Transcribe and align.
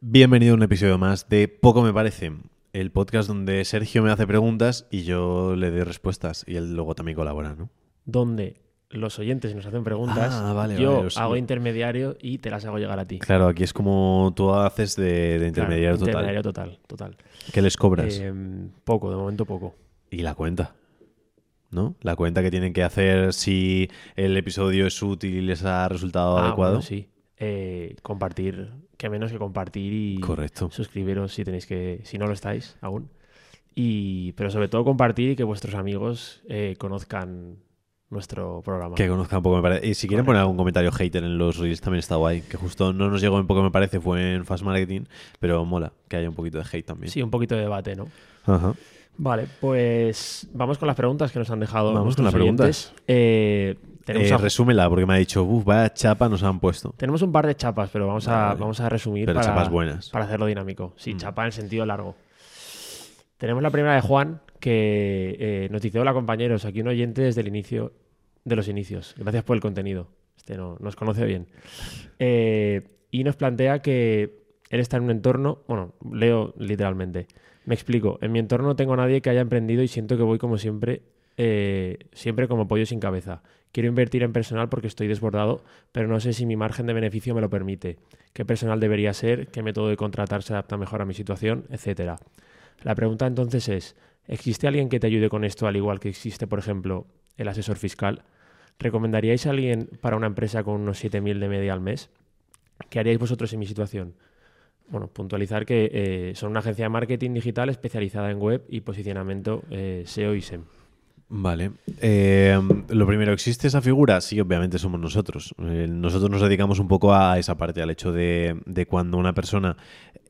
Bienvenido 0.00 0.52
a 0.52 0.56
un 0.56 0.62
episodio 0.62 0.96
más 0.98 1.28
de 1.28 1.48
Poco 1.48 1.82
me 1.82 1.92
parece, 1.92 2.32
el 2.72 2.90
podcast 2.92 3.28
donde 3.28 3.64
Sergio 3.64 4.02
me 4.02 4.10
hace 4.12 4.26
preguntas 4.26 4.86
y 4.90 5.02
yo 5.02 5.56
le 5.56 5.70
doy 5.70 5.82
respuestas 5.82 6.44
y 6.46 6.56
él 6.56 6.74
luego 6.74 6.94
también 6.94 7.16
colabora, 7.16 7.54
¿no? 7.56 7.68
Donde 8.04 8.60
los 8.90 9.18
oyentes 9.18 9.54
nos 9.56 9.66
hacen 9.66 9.82
preguntas, 9.84 10.32
Ah, 10.32 10.52
vale, 10.52 10.76
yo 10.80 10.98
vale, 10.98 11.08
hago 11.16 11.36
intermediario 11.36 12.16
y 12.22 12.38
te 12.38 12.48
las 12.50 12.64
hago 12.64 12.78
llegar 12.78 12.98
a 13.00 13.06
ti. 13.06 13.18
Claro, 13.18 13.48
aquí 13.48 13.64
es 13.64 13.72
como 13.72 14.32
tú 14.36 14.54
haces 14.54 14.94
de, 14.94 15.04
de 15.04 15.36
Claro, 15.36 15.46
intermediario 15.48 15.98
total. 15.98 16.08
intermediario 16.10 16.42
total, 16.42 16.78
total. 16.86 17.16
¿Qué 17.52 17.60
les 17.60 17.76
cobras? 17.76 18.18
Eh, 18.20 18.32
poco, 18.84 19.10
de 19.10 19.16
momento 19.16 19.44
poco. 19.46 19.74
Y 20.10 20.18
la 20.22 20.34
cuenta. 20.34 20.74
¿No? 21.70 21.96
La 22.00 22.16
cuenta 22.16 22.40
que 22.42 22.50
tienen 22.50 22.72
que 22.72 22.82
hacer 22.82 23.34
si 23.34 23.90
el 24.16 24.34
episodio 24.38 24.86
es 24.86 25.02
útil 25.02 25.34
y 25.34 25.42
les 25.42 25.64
ha 25.66 25.86
resultado 25.88 26.38
Ah, 26.38 26.46
adecuado. 26.46 26.74
bueno, 26.76 26.82
sí. 26.82 27.08
Eh, 27.40 27.94
compartir, 28.02 28.72
que 28.96 29.08
menos 29.08 29.30
que 29.30 29.38
compartir 29.38 29.92
y 29.92 30.20
Correcto. 30.20 30.70
suscribiros 30.72 31.32
si 31.32 31.44
tenéis 31.44 31.66
que, 31.66 32.00
si 32.02 32.18
no 32.18 32.26
lo 32.26 32.32
estáis 32.32 32.76
aún. 32.80 33.10
Y, 33.74 34.32
pero 34.32 34.50
sobre 34.50 34.66
todo 34.66 34.84
compartir 34.84 35.30
y 35.30 35.36
que 35.36 35.44
vuestros 35.44 35.76
amigos 35.76 36.42
eh, 36.48 36.74
conozcan 36.78 37.58
nuestro 38.10 38.60
programa. 38.62 38.96
Que 38.96 39.08
conozcan 39.08 39.40
Poco 39.42 39.56
me 39.56 39.62
parece. 39.62 39.86
Y 39.86 39.94
si 39.94 40.08
quieren 40.08 40.26
poner 40.26 40.40
algún 40.40 40.56
comentario 40.56 40.90
hater 40.90 41.22
en 41.22 41.38
los 41.38 41.58
reels 41.58 41.80
también 41.80 42.00
está 42.00 42.16
guay. 42.16 42.40
Que 42.40 42.56
justo 42.56 42.92
no 42.92 43.08
nos 43.08 43.20
llegó 43.20 43.38
en 43.38 43.46
Poco 43.46 43.62
me 43.62 43.70
parece, 43.70 44.00
fue 44.00 44.34
en 44.34 44.44
Fast 44.44 44.64
Marketing, 44.64 45.02
pero 45.38 45.64
mola 45.64 45.92
que 46.08 46.16
haya 46.16 46.28
un 46.28 46.34
poquito 46.34 46.58
de 46.58 46.64
hate 46.64 46.86
también. 46.86 47.12
Sí, 47.12 47.22
un 47.22 47.30
poquito 47.30 47.54
de 47.54 47.62
debate, 47.62 47.94
¿no? 47.94 48.08
Ajá. 48.46 48.74
Vale, 49.16 49.46
pues 49.60 50.48
vamos 50.52 50.78
con 50.78 50.86
las 50.86 50.96
preguntas 50.96 51.32
que 51.32 51.38
nos 51.38 51.50
han 51.50 51.60
dejado. 51.60 51.92
Vamos 51.92 52.16
con 52.16 52.24
las 52.24 52.34
oyentes. 52.34 52.92
Eh, 53.06 53.76
tenemos, 54.12 54.30
Eh, 54.30 54.34
a- 54.34 54.38
resúmela, 54.38 54.88
porque 54.88 55.06
me 55.06 55.14
ha 55.14 55.16
dicho, 55.18 55.44
uff, 55.44 55.64
vaya 55.64 55.92
chapa 55.92 56.28
nos 56.28 56.42
han 56.42 56.58
puesto. 56.60 56.94
tenemos 56.96 57.22
un 57.22 57.30
par 57.32 57.46
de 57.46 57.54
chapas, 57.54 57.90
pero 57.92 58.06
vamos 58.06 58.26
a, 58.28 58.48
Vale. 58.48 58.60
vamos 58.60 58.80
a 58.80 58.88
resumir 58.88 59.26
Pero 59.26 59.36
para, 59.40 59.46
chapas 59.48 59.70
buenas. 59.70 60.10
para 60.10 60.24
hacerlo 60.24 60.46
dinámico. 60.46 60.94
Sí, 60.96 61.14
Mm. 61.14 61.18
chapa 61.18 61.44
en 61.46 61.52
sentido 61.52 61.84
largo. 61.86 62.16
Tenemos 63.36 63.62
la 63.62 63.70
primera 63.70 63.94
de 63.94 64.00
Juan, 64.00 64.40
que 64.58 65.36
eh, 65.38 65.68
nos 65.70 65.80
dice, 65.80 66.00
hola 66.00 66.12
compañeros, 66.12 66.64
aquí 66.64 66.80
un 66.80 66.88
oyente 66.88 67.22
desde 67.22 67.40
el 67.42 67.48
inicio 67.48 67.92
de 68.44 68.56
los 68.56 68.66
inicios. 68.68 69.14
Gracias 69.16 69.44
por 69.44 69.56
el 69.56 69.60
contenido. 69.62 70.08
Este 70.36 70.56
no, 70.56 70.76
nos 70.80 70.96
conoce 70.96 71.24
bien. 71.24 71.46
Eh, 72.18 72.82
y 73.10 73.22
nos 73.24 73.36
plantea 73.36 73.80
que 73.80 74.42
él 74.70 74.80
está 74.80 74.96
en 74.96 75.04
un 75.04 75.10
entorno, 75.10 75.60
bueno, 75.68 75.94
leo 76.12 76.54
literalmente. 76.58 77.26
Me 77.64 77.74
explico, 77.74 78.18
en 78.22 78.32
mi 78.32 78.38
entorno 78.38 78.68
no 78.68 78.76
tengo 78.76 78.94
a 78.94 78.96
nadie 78.96 79.20
que 79.20 79.30
haya 79.30 79.40
emprendido 79.40 79.82
y 79.82 79.88
siento 79.88 80.16
que 80.16 80.22
voy 80.22 80.38
como 80.38 80.58
siempre, 80.58 81.02
eh, 81.36 81.98
siempre 82.12 82.48
como 82.48 82.66
pollo 82.66 82.86
sin 82.86 82.98
cabeza. 82.98 83.42
Quiero 83.72 83.88
invertir 83.88 84.22
en 84.22 84.32
personal 84.32 84.68
porque 84.68 84.86
estoy 84.86 85.08
desbordado, 85.08 85.62
pero 85.92 86.08
no 86.08 86.20
sé 86.20 86.32
si 86.32 86.46
mi 86.46 86.56
margen 86.56 86.86
de 86.86 86.94
beneficio 86.94 87.34
me 87.34 87.40
lo 87.40 87.50
permite. 87.50 87.98
¿Qué 88.32 88.44
personal 88.44 88.80
debería 88.80 89.12
ser? 89.12 89.48
¿Qué 89.48 89.62
método 89.62 89.88
de 89.88 89.96
contratar 89.96 90.42
se 90.42 90.52
adapta 90.54 90.76
mejor 90.76 91.02
a 91.02 91.04
mi 91.04 91.14
situación? 91.14 91.64
Etcétera. 91.70 92.18
La 92.82 92.94
pregunta 92.94 93.26
entonces 93.26 93.68
es, 93.68 93.96
¿existe 94.26 94.66
alguien 94.66 94.88
que 94.88 95.00
te 95.00 95.06
ayude 95.06 95.28
con 95.28 95.44
esto 95.44 95.66
al 95.66 95.76
igual 95.76 96.00
que 96.00 96.08
existe, 96.08 96.46
por 96.46 96.58
ejemplo, 96.58 97.06
el 97.36 97.48
asesor 97.48 97.76
fiscal? 97.76 98.22
¿Recomendaríais 98.78 99.46
a 99.46 99.50
alguien 99.50 99.90
para 100.00 100.16
una 100.16 100.28
empresa 100.28 100.62
con 100.62 100.80
unos 100.80 101.02
7.000 101.02 101.38
de 101.38 101.48
media 101.48 101.72
al 101.72 101.80
mes? 101.80 102.10
¿Qué 102.90 103.00
haríais 103.00 103.18
vosotros 103.18 103.52
en 103.52 103.58
mi 103.58 103.66
situación? 103.66 104.14
Bueno, 104.88 105.08
puntualizar 105.08 105.66
que 105.66 105.90
eh, 105.92 106.32
son 106.34 106.50
una 106.50 106.60
agencia 106.60 106.84
de 106.84 106.88
marketing 106.88 107.34
digital 107.34 107.68
especializada 107.68 108.30
en 108.30 108.38
web 108.38 108.64
y 108.68 108.80
posicionamiento 108.80 109.62
eh, 109.70 110.04
SEO 110.06 110.34
y 110.34 110.40
SEM. 110.40 110.64
Vale. 111.30 111.72
Eh, 112.00 112.58
lo 112.88 113.06
primero, 113.06 113.32
¿existe 113.32 113.66
esa 113.68 113.82
figura? 113.82 114.20
Sí, 114.20 114.40
obviamente 114.40 114.78
somos 114.78 114.98
nosotros. 114.98 115.54
Eh, 115.58 115.86
nosotros 115.88 116.30
nos 116.30 116.40
dedicamos 116.40 116.78
un 116.78 116.88
poco 116.88 117.14
a 117.14 117.38
esa 117.38 117.56
parte, 117.56 117.82
al 117.82 117.90
hecho 117.90 118.12
de, 118.12 118.56
de 118.64 118.86
cuando 118.86 119.18
una 119.18 119.34
persona 119.34 119.76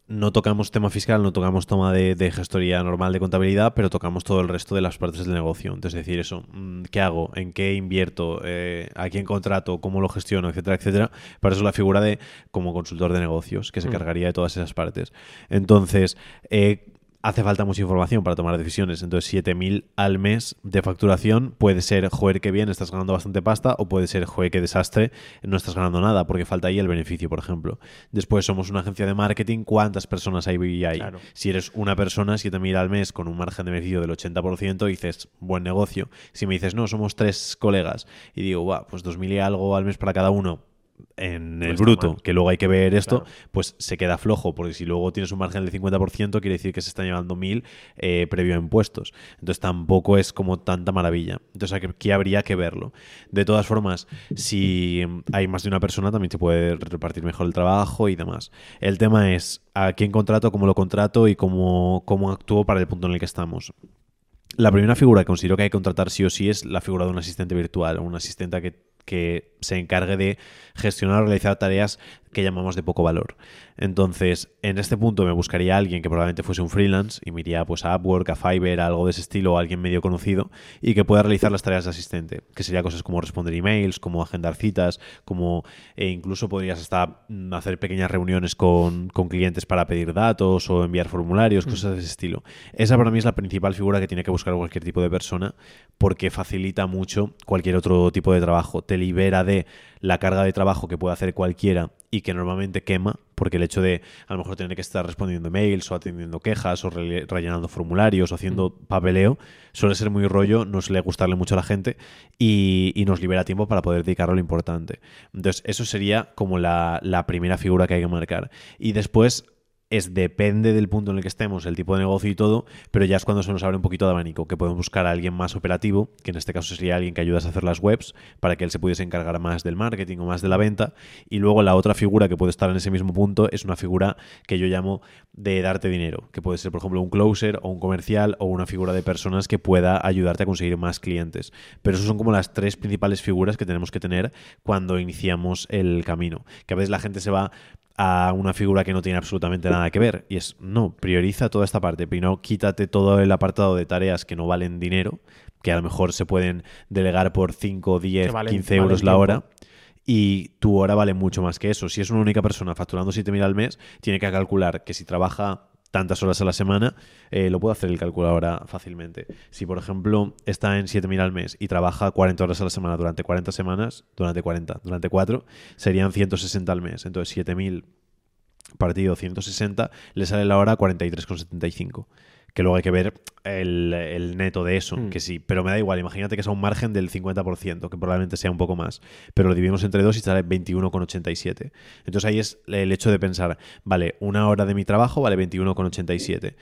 no 0.08 0.32
tocamos 0.32 0.70
tema 0.70 0.88
fiscal, 0.88 1.22
no 1.22 1.32
tocamos 1.34 1.66
toma 1.66 1.92
de, 1.92 2.14
de 2.14 2.30
gestoría 2.32 2.82
normal 2.82 3.12
de 3.12 3.20
contabilidad, 3.20 3.74
pero 3.74 3.90
tocamos 3.90 4.24
todo 4.24 4.40
el 4.40 4.48
resto 4.48 4.74
de 4.74 4.80
las 4.80 4.96
partes 4.98 5.24
del 5.26 5.34
negocio. 5.34 5.72
Entonces, 5.72 5.98
decir 5.98 6.18
eso, 6.18 6.44
mm, 6.50 6.84
¿qué 6.90 7.00
hago? 7.02 7.30
¿En 7.36 7.52
qué 7.52 7.74
invierto? 7.74 8.40
Eh, 8.42 8.88
¿A 8.96 9.10
quién 9.10 9.24
contrato? 9.26 9.80
¿Cómo 9.82 10.00
lo 10.00 10.08
gestiono? 10.08 10.48
Etcétera, 10.48 10.76
etcétera. 10.76 11.10
Para 11.40 11.54
eso 11.54 11.62
la 11.62 11.72
figura 11.74 12.00
de 12.00 12.18
como 12.50 12.72
consultor 12.72 13.12
de 13.12 13.20
negocios, 13.20 13.70
que 13.70 13.82
se 13.82 13.88
Mm. 13.88 13.92
cargaría 13.92 14.26
de 14.28 14.32
todas 14.32 14.56
esas 14.56 14.72
partes. 14.74 15.12
Entonces, 15.50 16.16
eh, 16.50 16.86
hace 17.22 17.42
falta 17.42 17.64
mucha 17.64 17.82
información 17.82 18.22
para 18.22 18.36
tomar 18.36 18.56
decisiones. 18.58 19.02
Entonces, 19.02 19.32
7.000 19.32 19.84
al 19.96 20.18
mes 20.18 20.56
de 20.62 20.82
facturación 20.82 21.54
puede 21.58 21.82
ser, 21.82 22.08
joder, 22.08 22.40
qué 22.40 22.50
bien, 22.50 22.68
estás 22.68 22.90
ganando 22.90 23.12
bastante 23.12 23.42
pasta, 23.42 23.74
o 23.78 23.88
puede 23.88 24.06
ser, 24.06 24.24
joder, 24.24 24.50
qué 24.50 24.60
desastre, 24.60 25.12
no 25.42 25.56
estás 25.56 25.74
ganando 25.74 26.00
nada, 26.00 26.26
porque 26.26 26.44
falta 26.44 26.68
ahí 26.68 26.78
el 26.78 26.88
beneficio, 26.88 27.28
por 27.28 27.38
ejemplo. 27.38 27.78
Después, 28.12 28.44
somos 28.44 28.70
una 28.70 28.80
agencia 28.80 29.06
de 29.06 29.14
marketing, 29.14 29.64
¿cuántas 29.64 30.06
personas 30.06 30.46
hay 30.46 30.56
ahí? 30.84 30.98
Claro. 30.98 31.18
Si 31.32 31.50
eres 31.50 31.72
una 31.74 31.96
persona, 31.96 32.34
7.000 32.34 32.76
al 32.76 32.90
mes 32.90 33.12
con 33.12 33.28
un 33.28 33.36
margen 33.36 33.64
de 33.66 33.72
beneficio 33.72 34.00
del 34.00 34.10
80%, 34.10 34.86
dices, 34.86 35.28
buen 35.40 35.62
negocio. 35.62 36.08
Si 36.32 36.46
me 36.46 36.54
dices, 36.54 36.74
no, 36.74 36.86
somos 36.86 37.16
tres 37.16 37.56
colegas, 37.56 38.06
y 38.34 38.42
digo, 38.42 38.64
va, 38.64 38.86
pues 38.86 39.04
2.000 39.04 39.32
y 39.32 39.38
algo 39.38 39.76
al 39.76 39.84
mes 39.84 39.98
para 39.98 40.12
cada 40.12 40.30
uno, 40.30 40.67
en 41.16 41.62
el 41.62 41.76
bruto, 41.76 42.16
que 42.16 42.32
luego 42.32 42.48
hay 42.48 42.56
que 42.58 42.68
ver 42.68 42.94
esto, 42.94 43.24
Claro. 43.24 43.32
pues 43.50 43.74
se 43.78 43.96
queda 43.96 44.18
flojo, 44.18 44.54
porque 44.54 44.72
si 44.74 44.84
luego 44.84 45.12
tienes 45.12 45.32
un 45.32 45.38
margen 45.40 45.64
del 45.64 45.72
50%, 45.72 46.40
quiere 46.40 46.54
decir 46.54 46.72
que 46.72 46.80
se 46.80 46.88
están 46.90 47.06
llevando 47.06 47.34
1.000 47.36 47.64
eh, 47.96 48.26
previo 48.30 48.54
a 48.54 48.58
impuestos. 48.58 49.12
Entonces 49.40 49.60
tampoco 49.60 50.16
es 50.18 50.32
como 50.32 50.58
tanta 50.60 50.92
maravilla. 50.92 51.40
Entonces 51.54 51.72
aquí- 51.72 52.10
habría 52.10 52.42
que 52.42 52.54
verlo. 52.54 52.92
De 53.30 53.44
todas 53.44 53.66
formas, 53.66 54.06
si 54.34 55.02
hay 55.32 55.48
más 55.48 55.62
de 55.62 55.68
una 55.68 55.80
persona, 55.80 56.10
también 56.10 56.30
se 56.30 56.38
puede 56.38 56.76
repartir 56.76 57.24
mejor 57.24 57.46
el 57.46 57.52
trabajo 57.52 58.08
y 58.08 58.16
demás. 58.16 58.50
El 58.80 58.98
tema 58.98 59.34
es 59.34 59.62
a 59.74 59.92
quién 59.92 60.10
contrato, 60.12 60.50
cómo 60.52 60.66
lo 60.66 60.74
contrato 60.74 61.28
y 61.28 61.36
cómo, 61.36 62.02
cómo 62.06 62.30
actúo 62.30 62.64
para 62.64 62.80
el 62.80 62.86
punto 62.88 63.06
en 63.06 63.14
el 63.14 63.18
que 63.18 63.24
estamos. 63.24 63.72
La 64.56 64.72
primera 64.72 64.96
figura 64.96 65.20
que 65.22 65.26
considero 65.26 65.56
que 65.56 65.64
hay 65.64 65.68
que 65.68 65.72
contratar 65.76 66.10
sí 66.10 66.24
o 66.24 66.30
sí 66.30 66.48
es 66.48 66.64
la 66.64 66.80
figura 66.80 67.04
de 67.04 67.10
un 67.12 67.18
asistente 67.18 67.54
virtual, 67.54 68.00
una 68.00 68.16
asistente 68.16 68.60
que, 68.60 68.87
que 69.08 69.48
se 69.62 69.78
encargue 69.78 70.18
de 70.18 70.38
gestionar 70.76 71.22
o 71.22 71.26
realizar 71.26 71.56
tareas 71.56 71.98
que 72.32 72.42
llamamos 72.42 72.76
de 72.76 72.82
poco 72.82 73.02
valor. 73.02 73.36
Entonces, 73.76 74.50
en 74.62 74.78
este 74.78 74.96
punto 74.96 75.24
me 75.24 75.32
buscaría 75.32 75.74
a 75.74 75.78
alguien 75.78 76.02
que 76.02 76.08
probablemente 76.08 76.42
fuese 76.42 76.62
un 76.62 76.68
freelance 76.68 77.20
y 77.24 77.30
me 77.30 77.40
iría 77.40 77.64
pues, 77.64 77.84
a 77.84 77.96
Upwork, 77.96 78.28
a 78.30 78.36
Fiverr, 78.36 78.80
a 78.80 78.86
algo 78.86 79.06
de 79.06 79.12
ese 79.12 79.20
estilo, 79.20 79.54
o 79.54 79.58
alguien 79.58 79.80
medio 79.80 80.00
conocido 80.00 80.50
y 80.80 80.94
que 80.94 81.04
pueda 81.04 81.22
realizar 81.22 81.52
las 81.52 81.62
tareas 81.62 81.84
de 81.84 81.90
asistente, 81.90 82.42
que 82.54 82.62
sería 82.62 82.82
cosas 82.82 83.02
como 83.02 83.20
responder 83.20 83.54
emails, 83.54 84.00
como 84.00 84.22
agendar 84.22 84.54
citas, 84.54 85.00
como 85.24 85.64
e 85.96 86.08
incluso 86.08 86.48
podrías 86.48 86.80
hasta 86.80 87.24
mm, 87.28 87.52
hacer 87.54 87.78
pequeñas 87.78 88.10
reuniones 88.10 88.54
con, 88.54 89.08
con 89.08 89.28
clientes 89.28 89.66
para 89.66 89.86
pedir 89.86 90.12
datos 90.12 90.68
o 90.70 90.84
enviar 90.84 91.08
formularios, 91.08 91.66
cosas 91.66 91.92
de 91.92 91.98
ese 91.98 92.08
estilo. 92.08 92.42
Esa 92.72 92.96
para 92.96 93.10
mí 93.10 93.18
es 93.18 93.24
la 93.24 93.34
principal 93.34 93.74
figura 93.74 94.00
que 94.00 94.08
tiene 94.08 94.24
que 94.24 94.30
buscar 94.30 94.54
cualquier 94.54 94.84
tipo 94.84 95.02
de 95.02 95.10
persona 95.10 95.54
porque 95.98 96.30
facilita 96.30 96.86
mucho 96.86 97.34
cualquier 97.46 97.76
otro 97.76 98.10
tipo 98.12 98.32
de 98.32 98.40
trabajo. 98.40 98.82
Te 98.82 98.96
libera 98.96 99.44
de 99.44 99.66
la 100.00 100.18
carga 100.18 100.44
de 100.44 100.52
trabajo 100.52 100.88
que 100.88 100.98
puede 100.98 101.12
hacer 101.12 101.34
cualquiera 101.34 101.90
y 102.10 102.22
que 102.22 102.32
normalmente 102.32 102.84
quema, 102.84 103.20
porque 103.34 103.58
el 103.58 103.62
hecho 103.62 103.82
de 103.82 104.00
a 104.26 104.32
lo 104.32 104.38
mejor 104.38 104.56
tener 104.56 104.74
que 104.74 104.80
estar 104.80 105.04
respondiendo 105.06 105.50
mails 105.50 105.90
o 105.90 105.94
atendiendo 105.94 106.40
quejas 106.40 106.84
o 106.84 106.90
re- 106.90 107.26
rellenando 107.28 107.68
formularios 107.68 108.32
o 108.32 108.34
haciendo 108.34 108.74
papeleo 108.74 109.38
suele 109.72 109.94
ser 109.94 110.08
muy 110.10 110.26
rollo, 110.26 110.64
no 110.64 110.80
suele 110.80 111.00
gustarle 111.00 111.36
mucho 111.36 111.54
a 111.54 111.56
la 111.56 111.62
gente 111.62 111.96
y, 112.38 112.92
y 112.96 113.04
nos 113.04 113.20
libera 113.20 113.44
tiempo 113.44 113.68
para 113.68 113.82
poder 113.82 114.04
dedicarlo 114.04 114.32
a 114.32 114.36
lo 114.36 114.40
importante. 114.40 115.00
Entonces, 115.34 115.62
eso 115.66 115.84
sería 115.84 116.30
como 116.34 116.58
la, 116.58 116.98
la 117.02 117.26
primera 117.26 117.58
figura 117.58 117.86
que 117.86 117.94
hay 117.94 118.00
que 118.00 118.08
marcar. 118.08 118.50
Y 118.78 118.92
después 118.92 119.44
es 119.90 120.12
depende 120.12 120.72
del 120.72 120.88
punto 120.88 121.10
en 121.10 121.16
el 121.16 121.22
que 121.22 121.28
estemos, 121.28 121.64
el 121.64 121.74
tipo 121.74 121.94
de 121.94 122.00
negocio 122.00 122.30
y 122.30 122.34
todo, 122.34 122.66
pero 122.90 123.04
ya 123.04 123.16
es 123.16 123.24
cuando 123.24 123.42
se 123.42 123.52
nos 123.52 123.62
abre 123.62 123.76
un 123.76 123.82
poquito 123.82 124.04
de 124.04 124.10
abanico, 124.10 124.46
que 124.46 124.56
podemos 124.56 124.76
buscar 124.76 125.06
a 125.06 125.10
alguien 125.10 125.32
más 125.32 125.56
operativo, 125.56 126.10
que 126.22 126.30
en 126.30 126.36
este 126.36 126.52
caso 126.52 126.74
sería 126.74 126.96
alguien 126.96 127.14
que 127.14 127.20
ayudas 127.22 127.46
a 127.46 127.50
hacer 127.50 127.64
las 127.64 127.80
webs, 127.80 128.14
para 128.40 128.56
que 128.56 128.64
él 128.64 128.70
se 128.70 128.78
pudiese 128.78 129.02
encargar 129.02 129.38
más 129.40 129.62
del 129.62 129.76
marketing 129.76 130.18
o 130.18 130.26
más 130.26 130.42
de 130.42 130.48
la 130.48 130.56
venta. 130.56 130.94
Y 131.30 131.38
luego 131.38 131.62
la 131.62 131.74
otra 131.74 131.94
figura 131.94 132.28
que 132.28 132.36
puede 132.36 132.50
estar 132.50 132.68
en 132.70 132.76
ese 132.76 132.90
mismo 132.90 133.12
punto 133.12 133.50
es 133.50 133.64
una 133.64 133.76
figura 133.76 134.16
que 134.46 134.58
yo 134.58 134.66
llamo 134.66 135.00
de 135.32 135.62
darte 135.62 135.88
dinero, 135.88 136.28
que 136.32 136.42
puede 136.42 136.58
ser, 136.58 136.70
por 136.70 136.80
ejemplo, 136.80 137.00
un 137.00 137.10
closer 137.10 137.58
o 137.62 137.70
un 137.70 137.80
comercial 137.80 138.36
o 138.38 138.46
una 138.46 138.66
figura 138.66 138.92
de 138.92 139.02
personas 139.02 139.48
que 139.48 139.58
pueda 139.58 140.04
ayudarte 140.06 140.42
a 140.42 140.46
conseguir 140.46 140.76
más 140.76 141.00
clientes. 141.00 141.52
Pero 141.82 141.96
esas 141.96 142.06
son 142.06 142.18
como 142.18 142.32
las 142.32 142.52
tres 142.52 142.76
principales 142.76 143.22
figuras 143.22 143.56
que 143.56 143.64
tenemos 143.64 143.90
que 143.90 144.00
tener 144.00 144.32
cuando 144.62 144.98
iniciamos 144.98 145.66
el 145.70 146.04
camino. 146.04 146.44
Que 146.66 146.74
a 146.74 146.76
veces 146.76 146.90
la 146.90 146.98
gente 146.98 147.20
se 147.20 147.30
va 147.30 147.52
a 147.98 148.32
una 148.34 148.54
figura 148.54 148.84
que 148.84 148.92
no 148.92 149.02
tiene 149.02 149.18
absolutamente 149.18 149.68
nada 149.68 149.90
que 149.90 149.98
ver. 149.98 150.24
Y 150.28 150.36
es, 150.36 150.56
no, 150.60 150.94
prioriza 150.96 151.48
toda 151.50 151.64
esta 151.64 151.80
parte. 151.80 152.06
Primero, 152.06 152.40
quítate 152.40 152.86
todo 152.86 153.20
el 153.20 153.30
apartado 153.32 153.74
de 153.76 153.84
tareas 153.86 154.24
que 154.24 154.36
no 154.36 154.46
valen 154.46 154.78
dinero, 154.78 155.18
que 155.62 155.72
a 155.72 155.76
lo 155.76 155.82
mejor 155.82 156.12
se 156.12 156.24
pueden 156.24 156.62
delegar 156.88 157.32
por 157.32 157.52
5, 157.52 157.98
10, 157.98 158.28
Que 158.28 158.32
valen- 158.32 158.50
15 158.50 158.74
valen 158.74 158.82
euros 158.84 159.02
la 159.02 159.16
hora. 159.16 159.44
Y 160.06 160.50
tu 160.60 160.78
hora 160.78 160.94
vale 160.94 161.12
mucho 161.12 161.42
más 161.42 161.58
que 161.58 161.70
eso. 161.70 161.88
Si 161.88 162.00
es 162.00 162.08
una 162.10 162.20
única 162.20 162.40
persona 162.40 162.74
facturando 162.74 163.10
7.000 163.12 163.42
al 163.42 163.54
mes, 163.54 163.78
tiene 164.00 164.18
que 164.18 164.30
calcular 164.30 164.84
que 164.84 164.94
si 164.94 165.04
trabaja 165.04 165.64
tantas 165.90 166.22
horas 166.22 166.40
a 166.40 166.44
la 166.44 166.52
semana, 166.52 166.94
eh, 167.30 167.50
lo 167.50 167.60
puede 167.60 167.72
hacer 167.72 167.90
el 167.90 167.98
cálculo 167.98 168.28
ahora 168.28 168.64
fácilmente. 168.66 169.26
Si, 169.50 169.66
por 169.66 169.78
ejemplo, 169.78 170.34
está 170.46 170.78
en 170.78 170.86
7.000 170.86 171.20
al 171.20 171.32
mes 171.32 171.56
y 171.58 171.68
trabaja 171.68 172.10
40 172.10 172.44
horas 172.44 172.60
a 172.60 172.64
la 172.64 172.70
semana 172.70 172.96
durante 172.96 173.22
40 173.22 173.52
semanas, 173.52 174.04
durante 174.16 174.42
40, 174.42 174.80
durante 174.84 175.08
4, 175.08 175.44
serían 175.76 176.12
160 176.12 176.72
al 176.72 176.82
mes. 176.82 177.06
Entonces, 177.06 177.36
7.000 177.36 177.84
partido 178.76 179.16
160, 179.16 179.90
le 180.14 180.26
sale 180.26 180.44
la 180.44 180.58
hora 180.58 180.76
43,75 180.76 182.06
que 182.54 182.62
luego 182.62 182.76
hay 182.76 182.82
que 182.82 182.90
ver 182.90 183.14
el, 183.44 183.92
el 183.94 184.36
neto 184.36 184.64
de 184.64 184.76
eso, 184.76 184.96
Mm. 184.96 185.10
que 185.10 185.20
sí, 185.20 185.38
pero 185.38 185.62
me 185.64 185.70
da 185.70 185.78
igual, 185.78 185.98
imagínate 185.98 186.34
que 186.36 186.40
es 186.40 186.46
a 186.48 186.50
un 186.50 186.60
margen 186.60 186.92
del 186.92 187.08
50%, 187.10 187.88
que 187.88 187.96
probablemente 187.96 188.36
sea 188.36 188.50
un 188.50 188.58
poco 188.58 188.74
más, 188.76 189.00
pero 189.34 189.48
lo 189.48 189.54
dividimos 189.54 189.84
entre 189.84 190.02
dos 190.02 190.16
y 190.16 190.20
sale 190.20 190.42
21,87. 190.44 191.70
Entonces 192.04 192.24
ahí 192.24 192.38
es 192.38 192.58
el 192.66 192.90
hecho 192.92 193.10
de 193.10 193.18
pensar, 193.18 193.58
vale, 193.84 194.16
una 194.20 194.48
hora 194.48 194.66
de 194.66 194.74
mi 194.74 194.84
trabajo 194.84 195.20
vale 195.22 195.36
21,87. 195.36 196.54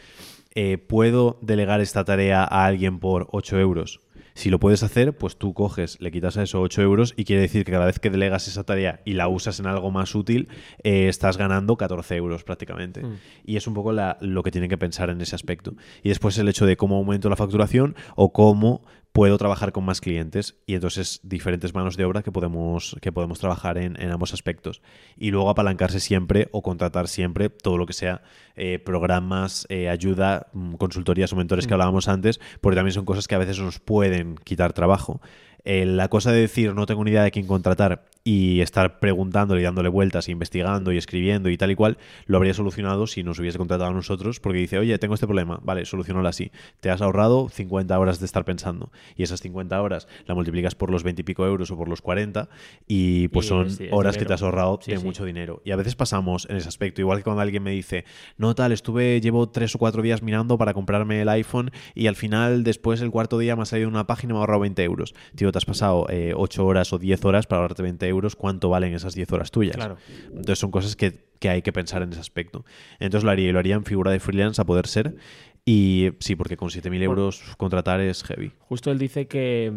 Eh, 0.55 0.79
¿Puedo 0.79 1.39
delegar 1.43 1.81
esta 1.81 2.05
tarea 2.05 2.43
a 2.45 2.65
alguien 2.67 2.99
por 2.99 3.29
8 3.33 3.59
euros? 3.59 4.01
Si 4.37 4.51
lo 4.51 4.61
puedes 4.61 4.83
hacer, 4.83 5.17
pues 5.17 5.37
tú 5.39 5.55
coges, 5.55 5.99
le 5.99 6.13
quitas 6.13 6.37
a 6.37 6.43
eso 6.43 6.61
8 6.61 6.83
euros 6.83 7.15
y 7.17 7.25
quiere 7.25 7.41
decir 7.41 7.65
que 7.65 7.73
cada 7.73 7.87
vez 7.87 7.99
que 7.99 8.11
delegas 8.11 8.49
esa 8.49 8.65
tarea 8.65 9.01
y 9.07 9.15
la 9.15 9.29
usas 9.29 9.59
en 9.61 9.67
algo 9.67 9.91
más 9.91 10.15
útil, 10.15 10.49
eh, 10.83 11.09
estás 11.09 11.39
ganando 11.39 11.77
14 11.79 12.17
euros 12.17 12.45
prácticamente. 12.45 13.03
Mm. 13.03 13.15
Y 13.47 13.57
es 13.57 13.67
un 13.67 13.73
poco 13.73 13.93
la- 13.93 14.19
lo 14.21 14.43
que 14.43 14.51
tienen 14.51 14.69
que 14.69 14.77
pensar 14.77 15.09
en 15.09 15.23
ese 15.23 15.35
aspecto. 15.35 15.73
Y 16.03 16.11
después 16.11 16.37
el 16.37 16.49
hecho 16.51 16.67
de 16.67 16.77
cómo 16.77 16.97
aumento 16.97 17.31
la 17.31 17.37
facturación 17.37 17.97
o 18.15 18.33
cómo 18.35 18.83
puedo 19.17 19.39
trabajar 19.39 19.73
con 19.73 19.83
más 19.83 20.03
clientes 20.03 20.59
y 20.67 20.75
entonces 20.75 21.21
diferentes 21.23 21.73
manos 21.73 21.97
de 21.97 22.05
obra 22.05 22.23
que 22.23 22.31
podemos, 22.31 22.95
que 23.01 23.13
podemos 23.13 23.39
trabajar 23.39 23.79
en, 23.79 23.99
en 23.99 24.11
ambos 24.11 24.35
aspectos. 24.35 24.83
Y 25.17 25.31
luego 25.31 25.49
apalancarse 25.49 26.01
siempre 26.01 26.51
o 26.53 26.61
contratar 26.61 27.09
siempre 27.09 27.49
todo 27.49 27.79
lo 27.79 27.87
que 27.87 27.95
sea 27.95 28.21
eh, 28.57 28.79
programas, 28.79 29.65
eh, 29.71 29.89
ayuda, 29.89 30.49
mm, 30.53 30.75
consultorías 30.75 31.33
o 31.33 31.37
mentores 31.37 31.67
que 31.67 31.73
hablábamos 31.73 32.09
antes, 32.09 32.41
porque 32.61 32.77
también 32.77 32.93
son 32.93 33.07
cosas 33.07 33.27
que 33.27 33.35
a 33.35 33.39
veces 33.39 33.59
nos 33.59 33.81
pueden 33.81 34.37
quitar 34.37 34.75
trabajo. 34.75 35.23
Eh, 35.67 35.85
la 35.85 36.09
cosa 36.09 36.31
de 36.31 36.41
decir 36.41 36.75
no 36.75 36.87
tengo 36.87 37.03
ni 37.05 37.11
idea 37.11 37.25
de 37.25 37.33
quién 37.33 37.47
contratar 37.47 38.05
y 38.23 38.61
estar 38.61 38.99
preguntándole 38.99 39.61
y 39.61 39.65
dándole 39.65 39.89
vueltas, 39.89 40.29
investigando 40.29 40.91
y 40.91 40.97
escribiendo 40.97 41.49
y 41.49 41.57
tal 41.57 41.71
y 41.71 41.75
cual, 41.77 41.97
lo 42.27 42.37
habría 42.39 42.55
solucionado 42.55 43.07
si 43.07 43.23
nos 43.23 43.39
hubiese 43.39 43.57
contratado 43.59 43.91
a 43.91 43.95
nosotros, 43.95 44.41
porque 44.41 44.59
dice, 44.59 44.79
oye, 44.79 44.99
tengo 44.99 45.15
este 45.15 45.27
problema, 45.27 45.61
vale, 45.63 45.85
solucionalo 45.85 46.27
así. 46.29 46.51
Te 46.81 46.91
has 46.91 47.03
ahorrado 47.03 47.49
50 47.49 47.97
horas 47.99 48.19
de 48.19 48.27
estar 48.27 48.45
pensando 48.45 48.91
y 49.17 49.23
esas 49.23 49.41
50 49.43 49.81
horas 49.81 50.09
la 50.27 50.35
multiplicas 50.35 50.75
por 50.75 50.91
los 50.91 51.05
20 51.05 51.21
y 51.21 51.25
pico 51.25 51.47
euros 51.47 51.71
o 51.71 51.77
por 51.77 51.89
los 51.89 52.01
40 52.01 52.49
y 52.89 53.29
pues 53.29 53.47
Y 53.47 53.49
son 53.49 53.69
horas 53.93 54.19
que 54.19 54.25
te 54.25 54.35
has 54.35 54.43
ahorrado 54.43 54.81
Sí, 54.83 54.91
de 54.93 54.99
sí. 54.99 55.05
mucho 55.05 55.25
dinero. 55.25 55.63
Y 55.65 55.71
a 55.73 55.77
veces 55.77 55.95
pasamos 55.95 56.47
en 56.51 56.57
ese 56.57 56.69
aspecto, 56.69 57.01
igual 57.01 57.19
que 57.19 57.25
cuando 57.25 57.43
alguien 57.43 57.63
me 57.63 57.71
dice, 57.73 58.05
no 58.39 58.55
tal, 58.55 58.73
estuve, 58.73 59.21
llevo 59.21 59.49
tres 59.49 59.75
o 59.75 59.79
cuatro 59.79 60.03
días 60.03 60.23
mirando 60.23 60.59
para 60.59 60.75
comprarme 60.75 61.23
el 61.23 61.29
iPhone 61.29 61.71
y 61.95 62.07
al 62.09 62.17
final, 62.17 62.65
después, 62.65 63.01
el 63.03 63.11
cuarto 63.11 63.39
día 63.39 63.57
me 63.57 63.63
ha 63.63 63.67
salido 63.67 63.89
una 63.89 64.07
página 64.07 64.33
y 64.33 64.35
me 64.35 64.39
ha 64.39 64.41
ahorrado 64.41 64.61
20 64.61 64.83
euros. 64.83 65.15
Tío, 65.37 65.53
te 65.57 65.59
has 65.59 65.65
pasado 65.65 66.07
eh, 66.11 66.35
8 66.37 66.67
horas 66.67 66.93
o 66.93 66.99
10 66.99 67.25
horas 67.25 67.47
para 67.47 67.63
ahorrarte 67.63 67.83
20 67.83 68.07
euros, 68.09 68.37
¿cuánto 68.37 68.69
valen 68.69 68.93
esas 68.93 69.15
10 69.15 69.33
horas 69.33 69.51
tuyas? 69.51 69.77
Claro. 69.77 69.97
Entonces 70.29 70.59
son 70.59 70.71
cosas 70.71 70.97
que, 70.97 71.25
que 71.39 71.49
hay 71.49 71.63
que 71.63 71.73
pensar 71.73 72.03
en 72.03 72.13
ese 72.13 72.21
aspecto. 72.21 72.67
Entonces 72.99 73.25
lo 73.25 73.31
haría 73.31 73.49
y 73.49 73.53
lo 73.53 73.59
haría 73.59 73.75
en 73.75 73.87
figura 73.87 74.11
de 74.11 74.21
freelance 74.21 74.61
a 74.61 74.67
poder 74.67 74.87
ser. 74.87 75.17
Y 75.65 76.11
sí, 76.19 76.37
porque 76.37 76.59
con 76.59 76.69
7.000 76.69 77.03
euros 77.03 77.43
contratar 77.57 78.03
es 78.03 78.23
heavy. 78.25 78.53
Justo 78.59 78.93
él 78.93 78.99
dice 78.99 79.29
que, 79.29 79.73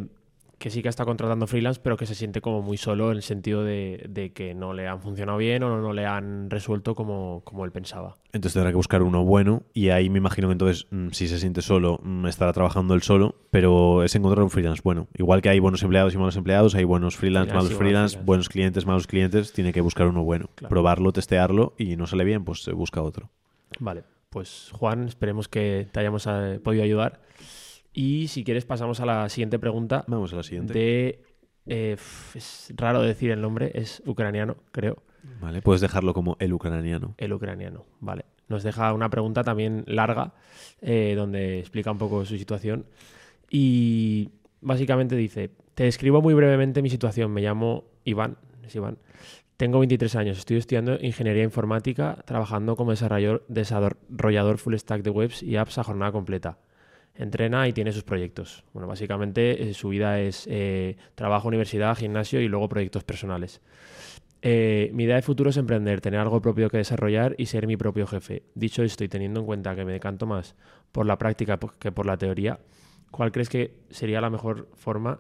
que 0.59 0.69
sí 0.69 0.83
que 0.83 0.89
está 0.89 1.06
contratando 1.06 1.47
freelance, 1.47 1.79
pero 1.81 1.97
que 1.97 2.06
se 2.06 2.13
siente 2.13 2.41
como 2.41 2.61
muy 2.61 2.77
solo 2.77 3.11
en 3.11 3.17
el 3.17 3.23
sentido 3.23 3.63
de, 3.63 4.06
de 4.09 4.33
que 4.33 4.53
no 4.53 4.73
le 4.73 4.88
han 4.88 5.01
funcionado 5.01 5.38
bien 5.38 5.63
o 5.63 5.81
no 5.81 5.94
le 5.94 6.06
han 6.06 6.50
resuelto 6.50 6.94
como, 6.94 7.41
como 7.45 7.65
él 7.65 7.71
pensaba. 7.71 8.17
Entonces 8.33 8.53
tendrá 8.53 8.69
que 8.69 8.75
buscar 8.75 9.01
uno 9.01 9.23
bueno 9.23 9.63
y 9.73 9.89
ahí 9.89 10.09
me 10.09 10.19
imagino 10.19 10.50
que 10.50 10.51
entonces 10.51 10.85
mm, 10.91 11.09
si 11.11 11.27
se 11.27 11.39
siente 11.39 11.61
solo 11.61 12.00
mm, 12.03 12.27
estará 12.27 12.51
trabajando 12.53 12.94
él 12.94 13.01
solo, 13.01 13.35
pero 13.50 14.03
es 14.03 14.13
encontrar 14.15 14.44
un 14.44 14.50
freelance 14.50 14.81
bueno. 14.83 15.07
Igual 15.17 15.41
que 15.41 15.50
hay 15.50 15.59
buenos 15.59 15.81
empleados 15.81 16.13
y 16.13 16.17
malos 16.17 16.35
empleados, 16.35 16.75
hay 16.75 16.83
buenos 16.83 17.15
freelance, 17.15 17.53
malos 17.53 17.73
freelance, 17.73 18.12
freelance. 18.12 18.25
buenos 18.25 18.50
clientes, 18.50 18.85
malos 18.85 19.07
clientes, 19.07 19.53
tiene 19.53 19.71
que 19.71 19.81
buscar 19.81 20.07
uno 20.07 20.23
bueno. 20.23 20.50
Claro. 20.55 20.69
Probarlo, 20.69 21.13
testearlo 21.13 21.73
y 21.77 21.95
no 21.95 22.05
sale 22.05 22.25
bien, 22.25 22.44
pues 22.44 22.63
se 22.63 22.73
busca 22.73 23.01
otro. 23.01 23.29
Vale, 23.79 24.03
pues 24.29 24.71
Juan, 24.73 25.07
esperemos 25.07 25.47
que 25.47 25.88
te 25.91 26.00
hayamos 26.01 26.27
eh, 26.27 26.59
podido 26.62 26.83
ayudar. 26.83 27.21
Y 27.94 28.27
si 28.27 28.44
quieres 28.44 28.65
pasamos 28.65 29.00
a 29.00 29.06
la 29.06 29.30
siguiente 29.30 29.59
pregunta 29.59 30.06
Vamos 30.07 30.31
a 30.33 30.38
la 30.38 30.44
siguiente. 30.44 30.74
de... 30.74 31.21
eh, 31.65 31.97
es 32.36 32.74
raro 32.75 33.01
decir 33.01 33.31
el 33.31 33.41
nombre, 33.41 33.71
es 33.74 34.01
ucraniano, 34.06 34.57
creo. 34.71 35.03
Vale, 35.41 35.62
puedes 35.62 35.81
dejarlo 35.81 36.13
como 36.13 36.38
el 36.39 36.53
ucraniano. 36.53 37.15
El 37.18 37.33
ucraniano, 37.33 37.86
vale. 38.00 38.25
Nos 38.47 38.63
deja 38.63 38.94
una 38.94 39.09
pregunta 39.09 39.44
también 39.44 39.83
larga, 39.86 40.33
eh, 40.81 41.13
donde 41.15 41.59
explica 41.59 41.91
un 41.91 41.97
poco 41.97 42.25
su 42.25 42.38
situación. 42.38 42.86
Y 43.50 44.30
básicamente 44.62 45.15
dice, 45.15 45.51
te 45.75 45.83
describo 45.83 46.21
muy 46.21 46.33
brevemente 46.33 46.81
mi 46.81 46.89
situación. 46.89 47.31
Me 47.31 47.41
llamo 47.41 47.86
Iván, 48.06 48.38
es 48.63 48.75
Iván. 48.75 48.97
Tengo 49.57 49.80
23 49.80 50.15
años, 50.15 50.38
estoy 50.38 50.57
estudiando 50.57 50.97
ingeniería 51.01 51.44
informática, 51.44 52.24
trabajando 52.25 52.75
como 52.77 52.91
desarrollador, 52.91 53.45
desarrollador 53.50 54.57
full 54.57 54.75
stack 54.75 55.03
de 55.03 55.09
webs 55.09 55.44
y 55.44 55.57
apps 55.57 55.77
a 55.77 55.83
jornada 55.83 56.12
completa. 56.13 56.59
Entrena 57.15 57.67
y 57.67 57.73
tiene 57.73 57.91
sus 57.91 58.03
proyectos. 58.03 58.63
Bueno, 58.73 58.88
básicamente 58.88 59.69
eh, 59.69 59.73
su 59.73 59.89
vida 59.89 60.19
es 60.19 60.47
eh, 60.50 60.95
trabajo, 61.15 61.47
universidad, 61.47 61.97
gimnasio 61.97 62.39
y 62.39 62.47
luego 62.47 62.69
proyectos 62.69 63.03
personales. 63.03 63.61
Eh, 64.41 64.89
mi 64.94 65.03
idea 65.03 65.17
de 65.17 65.21
futuro 65.21 65.50
es 65.50 65.57
emprender, 65.57 66.00
tener 66.00 66.19
algo 66.19 66.41
propio 66.41 66.69
que 66.69 66.77
desarrollar 66.77 67.35
y 67.38 67.47
ser 67.47 67.67
mi 67.67 67.75
propio 67.75 68.07
jefe. 68.07 68.44
Dicho 68.56 68.83
esto 68.83 69.03
y 69.03 69.09
teniendo 69.09 69.41
en 69.41 69.45
cuenta 69.45 69.75
que 69.75 69.83
me 69.83 69.91
decanto 69.91 70.25
más 70.25 70.56
por 70.91 71.06
la 71.06 71.17
práctica 71.17 71.59
que 71.77 71.91
por 71.91 72.06
la 72.06 72.17
teoría, 72.17 72.59
¿cuál 73.12 73.31
crees 73.31 73.50
que 73.50 73.75
sería 73.89 74.21
la 74.21 74.29
mejor 74.29 74.69
forma 74.75 75.19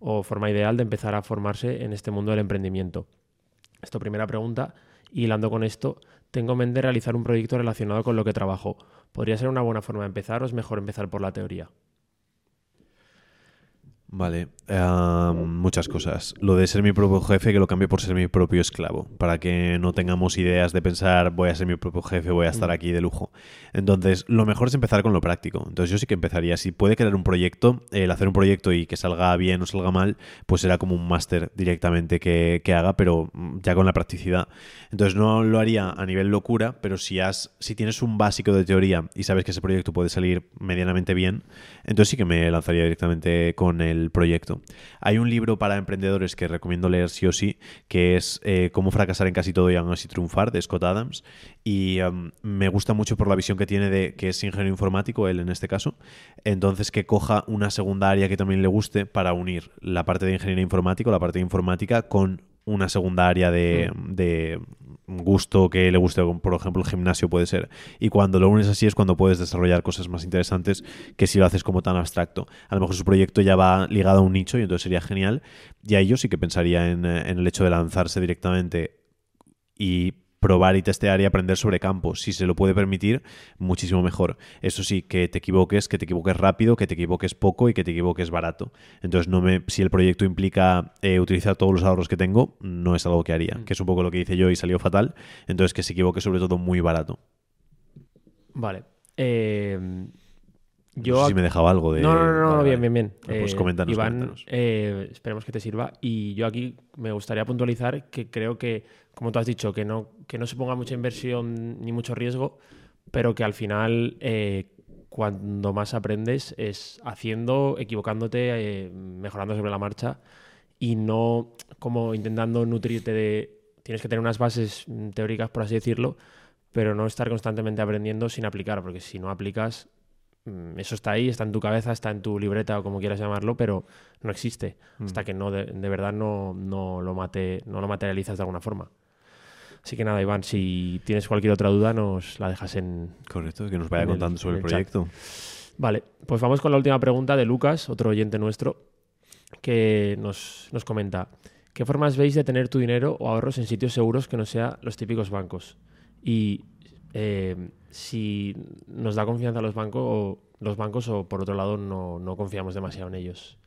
o 0.00 0.22
forma 0.22 0.50
ideal 0.50 0.76
de 0.76 0.82
empezar 0.82 1.14
a 1.14 1.22
formarse 1.22 1.82
en 1.82 1.94
este 1.94 2.10
mundo 2.10 2.30
del 2.30 2.40
emprendimiento? 2.40 3.06
Esto 3.80 3.98
primera 3.98 4.26
pregunta. 4.26 4.74
Y 5.10 5.24
hilando 5.24 5.48
con 5.50 5.64
esto, 5.64 6.00
tengo 6.30 6.52
en 6.52 6.58
mente 6.58 6.82
realizar 6.82 7.16
un 7.16 7.24
proyecto 7.24 7.56
relacionado 7.56 8.04
con 8.04 8.16
lo 8.16 8.24
que 8.24 8.34
trabajo. 8.34 8.76
¿Podría 9.12 9.36
ser 9.36 9.48
una 9.48 9.60
buena 9.60 9.82
forma 9.82 10.02
de 10.02 10.08
empezar 10.08 10.42
o 10.42 10.46
es 10.46 10.52
mejor 10.52 10.78
empezar 10.78 11.08
por 11.08 11.20
la 11.20 11.32
teoría? 11.32 11.70
Vale, 14.10 14.48
ah, 14.68 15.34
muchas 15.36 15.86
cosas. 15.86 16.32
Lo 16.40 16.56
de 16.56 16.66
ser 16.66 16.82
mi 16.82 16.92
propio 16.92 17.20
jefe, 17.20 17.52
que 17.52 17.58
lo 17.58 17.66
cambie 17.66 17.88
por 17.88 18.00
ser 18.00 18.14
mi 18.14 18.26
propio 18.26 18.62
esclavo, 18.62 19.06
para 19.18 19.38
que 19.38 19.78
no 19.78 19.92
tengamos 19.92 20.38
ideas 20.38 20.72
de 20.72 20.80
pensar 20.80 21.30
voy 21.30 21.50
a 21.50 21.54
ser 21.54 21.66
mi 21.66 21.76
propio 21.76 22.00
jefe, 22.00 22.30
voy 22.30 22.46
a 22.46 22.50
estar 22.50 22.70
aquí 22.70 22.90
de 22.90 23.02
lujo. 23.02 23.30
Entonces, 23.74 24.24
lo 24.26 24.46
mejor 24.46 24.68
es 24.68 24.74
empezar 24.74 25.02
con 25.02 25.12
lo 25.12 25.20
práctico. 25.20 25.62
Entonces, 25.68 25.90
yo 25.90 25.98
sí 25.98 26.06
que 26.06 26.14
empezaría. 26.14 26.56
Si 26.56 26.72
puede 26.72 26.96
crear 26.96 27.14
un 27.14 27.22
proyecto, 27.22 27.82
el 27.90 28.10
hacer 28.10 28.28
un 28.28 28.32
proyecto 28.32 28.72
y 28.72 28.86
que 28.86 28.96
salga 28.96 29.36
bien 29.36 29.60
o 29.60 29.66
salga 29.66 29.90
mal, 29.90 30.16
pues 30.46 30.62
será 30.62 30.78
como 30.78 30.94
un 30.94 31.06
máster 31.06 31.52
directamente 31.54 32.18
que, 32.18 32.62
que 32.64 32.72
haga, 32.72 32.96
pero 32.96 33.28
mm, 33.34 33.58
ya 33.62 33.74
con 33.74 33.84
la 33.84 33.92
practicidad. 33.92 34.48
Entonces, 34.90 35.16
no 35.16 35.44
lo 35.44 35.58
haría 35.58 35.90
a 35.90 36.06
nivel 36.06 36.28
locura, 36.28 36.80
pero 36.80 36.96
si, 36.96 37.20
has, 37.20 37.54
si 37.60 37.74
tienes 37.74 38.00
un 38.00 38.16
básico 38.16 38.54
de 38.54 38.64
teoría 38.64 39.04
y 39.14 39.24
sabes 39.24 39.44
que 39.44 39.50
ese 39.50 39.60
proyecto 39.60 39.92
puede 39.92 40.08
salir 40.08 40.48
medianamente 40.58 41.12
bien, 41.12 41.44
entonces 41.84 42.08
sí 42.08 42.16
que 42.16 42.24
me 42.24 42.50
lanzaría 42.50 42.84
directamente 42.84 43.54
con 43.54 43.82
el 43.82 43.97
proyecto. 44.10 44.60
Hay 45.00 45.18
un 45.18 45.28
libro 45.28 45.58
para 45.58 45.76
emprendedores 45.76 46.36
que 46.36 46.48
recomiendo 46.48 46.88
leer 46.88 47.10
sí 47.10 47.26
o 47.26 47.32
sí, 47.32 47.58
que 47.88 48.16
es 48.16 48.40
eh, 48.44 48.70
Cómo 48.72 48.90
fracasar 48.90 49.26
en 49.26 49.34
casi 49.34 49.52
todo 49.52 49.70
y 49.70 49.76
aún 49.76 49.92
así 49.92 50.08
triunfar, 50.08 50.52
de 50.52 50.62
Scott 50.62 50.84
Adams. 50.84 51.24
Y 51.64 52.00
um, 52.00 52.30
me 52.42 52.68
gusta 52.68 52.94
mucho 52.94 53.16
por 53.16 53.28
la 53.28 53.34
visión 53.34 53.58
que 53.58 53.66
tiene 53.66 53.90
de 53.90 54.14
que 54.14 54.28
es 54.28 54.42
ingeniero 54.44 54.70
informático, 54.70 55.28
él 55.28 55.40
en 55.40 55.48
este 55.48 55.68
caso. 55.68 55.96
Entonces 56.44 56.90
que 56.90 57.06
coja 57.06 57.44
una 57.46 57.70
segunda 57.70 58.10
área 58.10 58.28
que 58.28 58.36
también 58.36 58.62
le 58.62 58.68
guste 58.68 59.06
para 59.06 59.32
unir 59.32 59.70
la 59.80 60.04
parte 60.04 60.26
de 60.26 60.34
ingeniería 60.34 60.62
informática, 60.62 61.10
la 61.10 61.18
parte 61.18 61.38
de 61.38 61.42
informática, 61.42 62.02
con 62.02 62.42
una 62.64 62.88
segunda 62.88 63.28
área 63.28 63.50
de, 63.50 63.90
de 64.08 64.60
gusto 65.08 65.70
que 65.70 65.90
le 65.90 65.98
guste, 65.98 66.22
por 66.22 66.54
ejemplo 66.54 66.82
el 66.82 66.88
gimnasio 66.88 67.28
puede 67.28 67.46
ser. 67.46 67.68
Y 67.98 68.10
cuando 68.10 68.38
lo 68.38 68.48
unes 68.48 68.68
así 68.68 68.86
es 68.86 68.94
cuando 68.94 69.16
puedes 69.16 69.38
desarrollar 69.38 69.82
cosas 69.82 70.08
más 70.08 70.24
interesantes 70.24 70.84
que 71.16 71.26
si 71.26 71.38
lo 71.38 71.46
haces 71.46 71.64
como 71.64 71.82
tan 71.82 71.96
abstracto. 71.96 72.46
A 72.68 72.74
lo 72.74 72.82
mejor 72.82 72.94
su 72.94 73.04
proyecto 73.04 73.40
ya 73.40 73.56
va 73.56 73.86
ligado 73.88 74.18
a 74.18 74.22
un 74.22 74.32
nicho 74.32 74.58
y 74.58 74.62
entonces 74.62 74.82
sería 74.82 75.00
genial. 75.00 75.42
Y 75.82 75.94
ahí 75.94 76.06
yo 76.06 76.16
sí 76.16 76.28
que 76.28 76.38
pensaría 76.38 76.90
en, 76.90 77.04
eh, 77.04 77.30
en 77.30 77.38
el 77.38 77.46
hecho 77.46 77.64
de 77.64 77.70
lanzarse 77.70 78.20
directamente 78.20 79.00
y 79.78 80.12
probar 80.40 80.76
y 80.76 80.82
testear 80.82 81.20
y 81.20 81.24
aprender 81.24 81.56
sobre 81.56 81.80
campo. 81.80 82.14
Si 82.14 82.32
se 82.32 82.46
lo 82.46 82.54
puede 82.54 82.74
permitir, 82.74 83.22
muchísimo 83.58 84.02
mejor. 84.02 84.38
Eso 84.62 84.82
sí, 84.84 85.02
que 85.02 85.28
te 85.28 85.38
equivoques, 85.38 85.88
que 85.88 85.98
te 85.98 86.04
equivoques 86.04 86.36
rápido, 86.36 86.76
que 86.76 86.86
te 86.86 86.94
equivoques 86.94 87.34
poco 87.34 87.68
y 87.68 87.74
que 87.74 87.84
te 87.84 87.90
equivoques 87.90 88.30
barato. 88.30 88.72
Entonces, 89.02 89.28
no 89.28 89.40
me, 89.40 89.62
si 89.66 89.82
el 89.82 89.90
proyecto 89.90 90.24
implica 90.24 90.94
eh, 91.02 91.20
utilizar 91.20 91.56
todos 91.56 91.72
los 91.72 91.84
ahorros 91.84 92.08
que 92.08 92.16
tengo, 92.16 92.56
no 92.60 92.94
es 92.94 93.06
algo 93.06 93.24
que 93.24 93.32
haría. 93.32 93.60
Que 93.66 93.72
es 93.72 93.80
un 93.80 93.86
poco 93.86 94.02
lo 94.02 94.10
que 94.10 94.20
hice 94.20 94.36
yo 94.36 94.50
y 94.50 94.56
salió 94.56 94.78
fatal. 94.78 95.14
Entonces, 95.46 95.74
que 95.74 95.82
se 95.82 95.92
equivoque 95.92 96.20
sobre 96.20 96.38
todo 96.38 96.58
muy 96.58 96.80
barato. 96.80 97.18
Vale. 98.54 98.84
Eh, 99.16 99.78
No 100.98 101.02
yo 101.04 101.22
sé 101.22 101.28
si 101.28 101.34
me 101.34 101.42
dejaba 101.42 101.70
algo 101.70 101.92
de... 101.92 102.00
No, 102.02 102.14
no, 102.14 102.32
no, 102.32 102.56
no, 102.56 102.62
bien, 102.62 102.80
bien, 102.80 102.92
bien. 102.94 103.12
Pues 103.24 103.52
Eh, 103.52 103.56
coméntanos, 103.56 103.92
Iván, 103.92 104.12
coméntanos. 104.14 104.44
eh, 104.48 105.08
esperemos 105.10 105.44
que 105.44 105.52
te 105.52 105.60
sirva. 105.60 105.92
Y 106.00 106.34
yo 106.34 106.46
aquí 106.46 106.76
me 106.96 107.12
gustaría 107.12 107.44
puntualizar 107.44 108.10
que 108.10 108.30
creo 108.30 108.58
que, 108.58 108.84
como 109.14 109.32
tú 109.32 109.38
has 109.38 109.46
dicho, 109.46 109.72
que 109.72 109.84
no, 109.84 110.08
que 110.26 110.38
no 110.38 110.46
se 110.46 110.56
ponga 110.56 110.74
mucha 110.74 110.94
inversión 110.94 111.80
ni 111.80 111.92
mucho 111.92 112.14
riesgo, 112.14 112.58
pero 113.10 113.34
que 113.34 113.44
al 113.44 113.54
final, 113.54 114.16
eh, 114.20 114.66
cuando 115.08 115.72
más 115.72 115.94
aprendes 115.94 116.54
es 116.58 117.00
haciendo, 117.04 117.76
equivocándote, 117.78 118.50
eh, 118.86 118.90
mejorando 118.90 119.56
sobre 119.56 119.70
la 119.70 119.78
marcha 119.78 120.20
y 120.78 120.94
no 120.96 121.54
como 121.78 122.14
intentando 122.14 122.64
nutrirte 122.66 123.12
de... 123.12 123.54
Tienes 123.82 124.02
que 124.02 124.08
tener 124.08 124.20
unas 124.20 124.38
bases 124.38 124.84
mm, 124.86 125.10
teóricas, 125.10 125.48
por 125.48 125.62
así 125.62 125.74
decirlo, 125.74 126.16
pero 126.72 126.94
no 126.94 127.06
estar 127.06 127.28
constantemente 127.30 127.80
aprendiendo 127.80 128.28
sin 128.28 128.44
aplicar, 128.44 128.82
porque 128.82 129.00
si 129.00 129.18
no 129.18 129.30
aplicas, 129.30 129.88
eso 130.76 130.94
está 130.94 131.12
ahí, 131.12 131.28
está 131.28 131.44
en 131.44 131.52
tu 131.52 131.60
cabeza, 131.60 131.92
está 131.92 132.10
en 132.10 132.22
tu 132.22 132.38
libreta 132.38 132.78
o 132.78 132.82
como 132.82 132.98
quieras 132.98 133.18
llamarlo, 133.20 133.56
pero 133.56 133.84
no 134.22 134.30
existe 134.30 134.76
hasta 135.04 135.24
que 135.24 135.34
no 135.34 135.50
de, 135.50 135.64
de 135.66 135.88
verdad 135.88 136.12
no, 136.12 136.54
no, 136.54 137.00
lo 137.02 137.14
mate, 137.14 137.62
no 137.66 137.80
lo 137.80 137.88
materializas 137.88 138.36
de 138.38 138.42
alguna 138.42 138.60
forma. 138.60 138.90
Así 139.82 139.96
que 139.96 140.04
nada, 140.04 140.20
Iván, 140.20 140.42
si 140.42 141.00
tienes 141.04 141.28
cualquier 141.28 141.52
otra 141.52 141.68
duda, 141.70 141.94
nos 141.94 142.38
la 142.40 142.48
dejas 142.50 142.74
en. 142.76 143.14
Correcto, 143.30 143.68
que 143.70 143.78
nos 143.78 143.88
vaya 143.88 144.02
el- 144.02 144.08
contando 144.08 144.36
sobre 144.38 144.56
el 144.56 144.62
chat. 144.62 144.70
proyecto. 144.70 145.08
Vale, 145.78 146.02
pues 146.26 146.40
vamos 146.40 146.60
con 146.60 146.72
la 146.72 146.76
última 146.78 146.98
pregunta 146.98 147.36
de 147.36 147.44
Lucas, 147.44 147.88
otro 147.88 148.10
oyente 148.10 148.38
nuestro, 148.38 148.82
que 149.62 150.16
nos, 150.18 150.68
nos 150.72 150.84
comenta: 150.84 151.28
¿Qué 151.72 151.84
formas 151.84 152.16
veis 152.16 152.34
de 152.34 152.44
tener 152.44 152.68
tu 152.68 152.78
dinero 152.80 153.16
o 153.20 153.28
ahorros 153.28 153.58
en 153.58 153.66
sitios 153.66 153.92
seguros 153.92 154.28
que 154.28 154.36
no 154.36 154.44
sea 154.44 154.78
los 154.82 154.96
típicos 154.96 155.30
bancos? 155.30 155.78
Y 156.22 156.64
eh, 157.14 157.70
si 157.90 158.56
nos 158.86 159.14
da 159.14 159.26
confianza 159.26 159.60
los 159.60 159.74
bancos 159.74 160.02
o, 160.04 160.38
los 160.60 160.76
bancos 160.76 161.08
o 161.08 161.28
por 161.28 161.42
otro 161.42 161.54
lado 161.54 161.76
no, 161.76 162.18
no 162.18 162.36
confiamos 162.36 162.74
demasiado 162.74 163.08
en 163.08 163.14
ellos. 163.14 163.58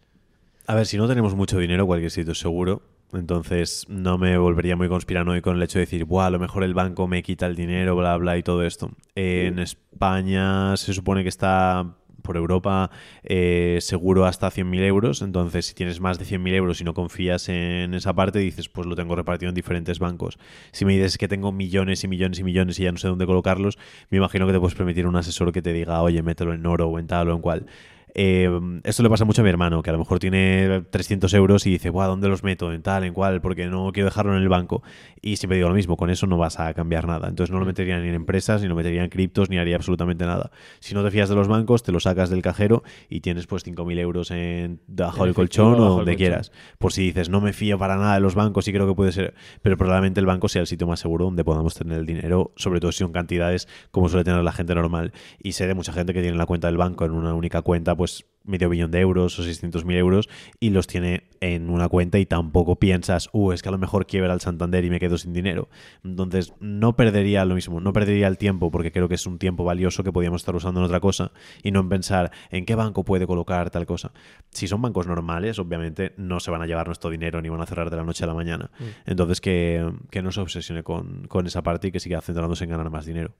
A 0.67 0.75
ver, 0.75 0.85
si 0.85 0.97
no 0.97 1.07
tenemos 1.07 1.35
mucho 1.35 1.57
dinero, 1.57 1.85
cualquier 1.85 2.11
sitio 2.11 2.33
es 2.33 2.39
seguro. 2.39 2.81
Entonces 3.13 3.85
no 3.89 4.17
me 4.17 4.37
volvería 4.37 4.75
muy 4.75 4.87
conspiranoico 4.87 5.49
con 5.49 5.57
el 5.57 5.63
hecho 5.63 5.79
de 5.79 5.85
decir, 5.85 6.05
Buah, 6.05 6.27
a 6.27 6.29
lo 6.29 6.39
mejor 6.39 6.63
el 6.63 6.73
banco 6.73 7.07
me 7.07 7.23
quita 7.23 7.45
el 7.45 7.55
dinero, 7.55 7.95
bla, 7.95 8.15
bla, 8.17 8.37
y 8.37 8.43
todo 8.43 8.63
esto. 8.63 8.91
En 9.15 9.59
España 9.59 10.77
se 10.77 10.93
supone 10.93 11.23
que 11.23 11.29
está 11.29 11.97
por 12.21 12.37
Europa 12.37 12.91
eh, 13.23 13.79
seguro 13.81 14.25
hasta 14.25 14.49
100.000 14.49 14.83
euros. 14.83 15.21
Entonces, 15.21 15.65
si 15.65 15.73
tienes 15.73 15.99
más 15.99 16.19
de 16.19 16.25
100.000 16.25 16.53
euros 16.53 16.81
y 16.81 16.83
no 16.83 16.93
confías 16.93 17.49
en 17.49 17.93
esa 17.93 18.13
parte, 18.13 18.39
dices, 18.39 18.69
pues 18.69 18.87
lo 18.87 18.95
tengo 18.95 19.15
repartido 19.15 19.49
en 19.49 19.55
diferentes 19.55 19.99
bancos. 19.99 20.37
Si 20.71 20.85
me 20.85 20.93
dices 20.93 21.17
que 21.17 21.27
tengo 21.27 21.51
millones 21.51 22.03
y 22.03 22.07
millones 22.07 22.39
y 22.39 22.43
millones 22.43 22.79
y 22.79 22.83
ya 22.83 22.91
no 22.91 22.97
sé 22.97 23.07
dónde 23.07 23.25
colocarlos, 23.25 23.77
me 24.09 24.17
imagino 24.17 24.47
que 24.47 24.53
te 24.53 24.59
puedes 24.59 24.75
permitir 24.75 25.07
un 25.07 25.15
asesor 25.15 25.51
que 25.51 25.61
te 25.61 25.73
diga, 25.73 26.01
oye, 26.01 26.21
mételo 26.21 26.53
en 26.53 26.65
oro 26.65 26.87
o 26.87 26.99
en 26.99 27.07
tal 27.07 27.29
o 27.29 27.35
en 27.35 27.41
cual. 27.41 27.65
Eh, 28.13 28.49
esto 28.83 29.03
le 29.03 29.09
pasa 29.09 29.25
mucho 29.25 29.41
a 29.41 29.43
mi 29.43 29.49
hermano, 29.49 29.81
que 29.81 29.89
a 29.89 29.93
lo 29.93 29.99
mejor 29.99 30.19
tiene 30.19 30.83
300 30.89 31.33
euros 31.33 31.65
y 31.65 31.71
dice, 31.71 31.89
Buah, 31.89 32.07
¿dónde 32.07 32.27
los 32.27 32.43
meto? 32.43 32.71
En 32.73 32.81
tal, 32.81 33.03
en 33.03 33.13
cual, 33.13 33.41
porque 33.41 33.67
no 33.67 33.91
quiero 33.93 34.05
dejarlo 34.09 34.35
en 34.35 34.41
el 34.41 34.49
banco. 34.49 34.83
Y 35.21 35.37
siempre 35.37 35.57
digo 35.57 35.69
lo 35.69 35.75
mismo, 35.75 35.97
con 35.97 36.09
eso 36.09 36.27
no 36.27 36.37
vas 36.37 36.59
a 36.59 36.73
cambiar 36.73 37.07
nada. 37.07 37.27
Entonces 37.27 37.51
no 37.51 37.59
lo 37.59 37.65
metería 37.65 37.99
ni 37.99 38.09
en 38.09 38.15
empresas, 38.15 38.61
ni 38.61 38.67
lo 38.67 38.75
metería 38.75 39.03
en 39.03 39.09
criptos, 39.09 39.49
ni 39.49 39.57
haría 39.57 39.75
absolutamente 39.75 40.25
nada. 40.25 40.51
Si 40.79 40.93
no 40.93 41.03
te 41.03 41.11
fías 41.11 41.29
de 41.29 41.35
los 41.35 41.47
bancos, 41.47 41.83
te 41.83 41.91
lo 41.91 41.99
sacas 41.99 42.29
del 42.29 42.41
cajero 42.41 42.83
y 43.09 43.21
tienes 43.21 43.47
pues 43.47 43.65
5.000 43.65 43.99
euros 43.99 44.31
en, 44.31 44.81
del 44.87 45.07
efectivo, 45.07 45.33
colchón 45.33 45.73
o 45.75 45.97
donde 45.97 46.15
quieras. 46.15 46.51
Por 46.79 46.93
si 46.93 47.03
dices, 47.03 47.29
no 47.29 47.41
me 47.41 47.53
fío 47.53 47.77
para 47.77 47.95
nada 47.97 48.15
de 48.15 48.19
los 48.19 48.35
bancos 48.35 48.67
y 48.67 48.73
creo 48.73 48.87
que 48.87 48.95
puede 48.95 49.11
ser, 49.11 49.33
pero 49.61 49.77
probablemente 49.77 50.19
el 50.19 50.25
banco 50.25 50.49
sea 50.49 50.61
el 50.61 50.67
sitio 50.67 50.87
más 50.87 50.99
seguro 50.99 51.25
donde 51.25 51.43
podamos 51.43 51.75
tener 51.75 51.99
el 51.99 52.05
dinero, 52.05 52.51
sobre 52.55 52.79
todo 52.79 52.91
si 52.91 52.99
son 52.99 53.11
cantidades 53.11 53.67
como 53.91 54.09
suele 54.09 54.23
tener 54.23 54.43
la 54.43 54.51
gente 54.51 54.75
normal. 54.75 55.13
Y 55.41 55.53
sé 55.53 55.67
de 55.67 55.73
mucha 55.73 55.93
gente 55.93 56.13
que 56.13 56.21
tiene 56.21 56.37
la 56.37 56.45
cuenta 56.45 56.67
del 56.67 56.77
banco 56.77 57.05
en 57.05 57.11
una 57.11 57.33
única 57.33 57.61
cuenta, 57.61 57.95
pues 58.01 58.25
medio 58.43 58.67
billón 58.67 58.89
de 58.89 58.99
euros 58.99 59.37
o 59.37 59.43
600.000 59.43 59.93
euros 59.93 60.27
y 60.59 60.71
los 60.71 60.87
tiene 60.87 61.27
en 61.39 61.69
una 61.69 61.87
cuenta 61.87 62.17
y 62.17 62.25
tampoco 62.25 62.77
piensas, 62.77 63.29
uh, 63.31 63.51
es 63.51 63.61
que 63.61 63.69
a 63.69 63.71
lo 63.71 63.77
mejor 63.77 64.07
quiebra 64.07 64.33
el 64.33 64.41
Santander 64.41 64.83
y 64.83 64.89
me 64.89 64.99
quedo 64.99 65.19
sin 65.19 65.33
dinero. 65.33 65.69
Entonces, 66.03 66.55
no 66.59 66.95
perdería 66.95 67.45
lo 67.45 67.53
mismo, 67.53 67.79
no 67.79 67.93
perdería 67.93 68.25
el 68.25 68.39
tiempo 68.39 68.71
porque 68.71 68.91
creo 68.91 69.07
que 69.07 69.13
es 69.13 69.27
un 69.27 69.37
tiempo 69.37 69.63
valioso 69.63 70.03
que 70.03 70.11
podíamos 70.11 70.41
estar 70.41 70.55
usando 70.55 70.79
en 70.79 70.87
otra 70.87 70.99
cosa 70.99 71.31
y 71.61 71.69
no 71.69 71.81
en 71.81 71.89
pensar 71.89 72.31
en 72.49 72.65
qué 72.65 72.73
banco 72.73 73.05
puede 73.05 73.27
colocar 73.27 73.69
tal 73.69 73.85
cosa. 73.85 74.11
Si 74.49 74.67
son 74.67 74.81
bancos 74.81 75.05
normales, 75.05 75.59
obviamente 75.59 76.15
no 76.17 76.39
se 76.39 76.49
van 76.49 76.63
a 76.63 76.65
llevar 76.65 76.87
nuestro 76.87 77.11
dinero 77.11 77.39
ni 77.39 77.49
van 77.49 77.61
a 77.61 77.67
cerrar 77.67 77.91
de 77.91 77.97
la 77.97 78.03
noche 78.03 78.23
a 78.23 78.27
la 78.27 78.33
mañana. 78.33 78.71
Entonces, 79.05 79.39
que, 79.39 79.87
que 80.09 80.23
no 80.23 80.31
se 80.31 80.41
obsesione 80.41 80.81
con, 80.81 81.27
con 81.27 81.45
esa 81.45 81.61
parte 81.61 81.89
y 81.89 81.91
que 81.91 81.99
siga 81.99 82.19
centrándose 82.21 82.63
en 82.63 82.71
ganar 82.71 82.89
más 82.89 83.05
dinero. 83.05 83.35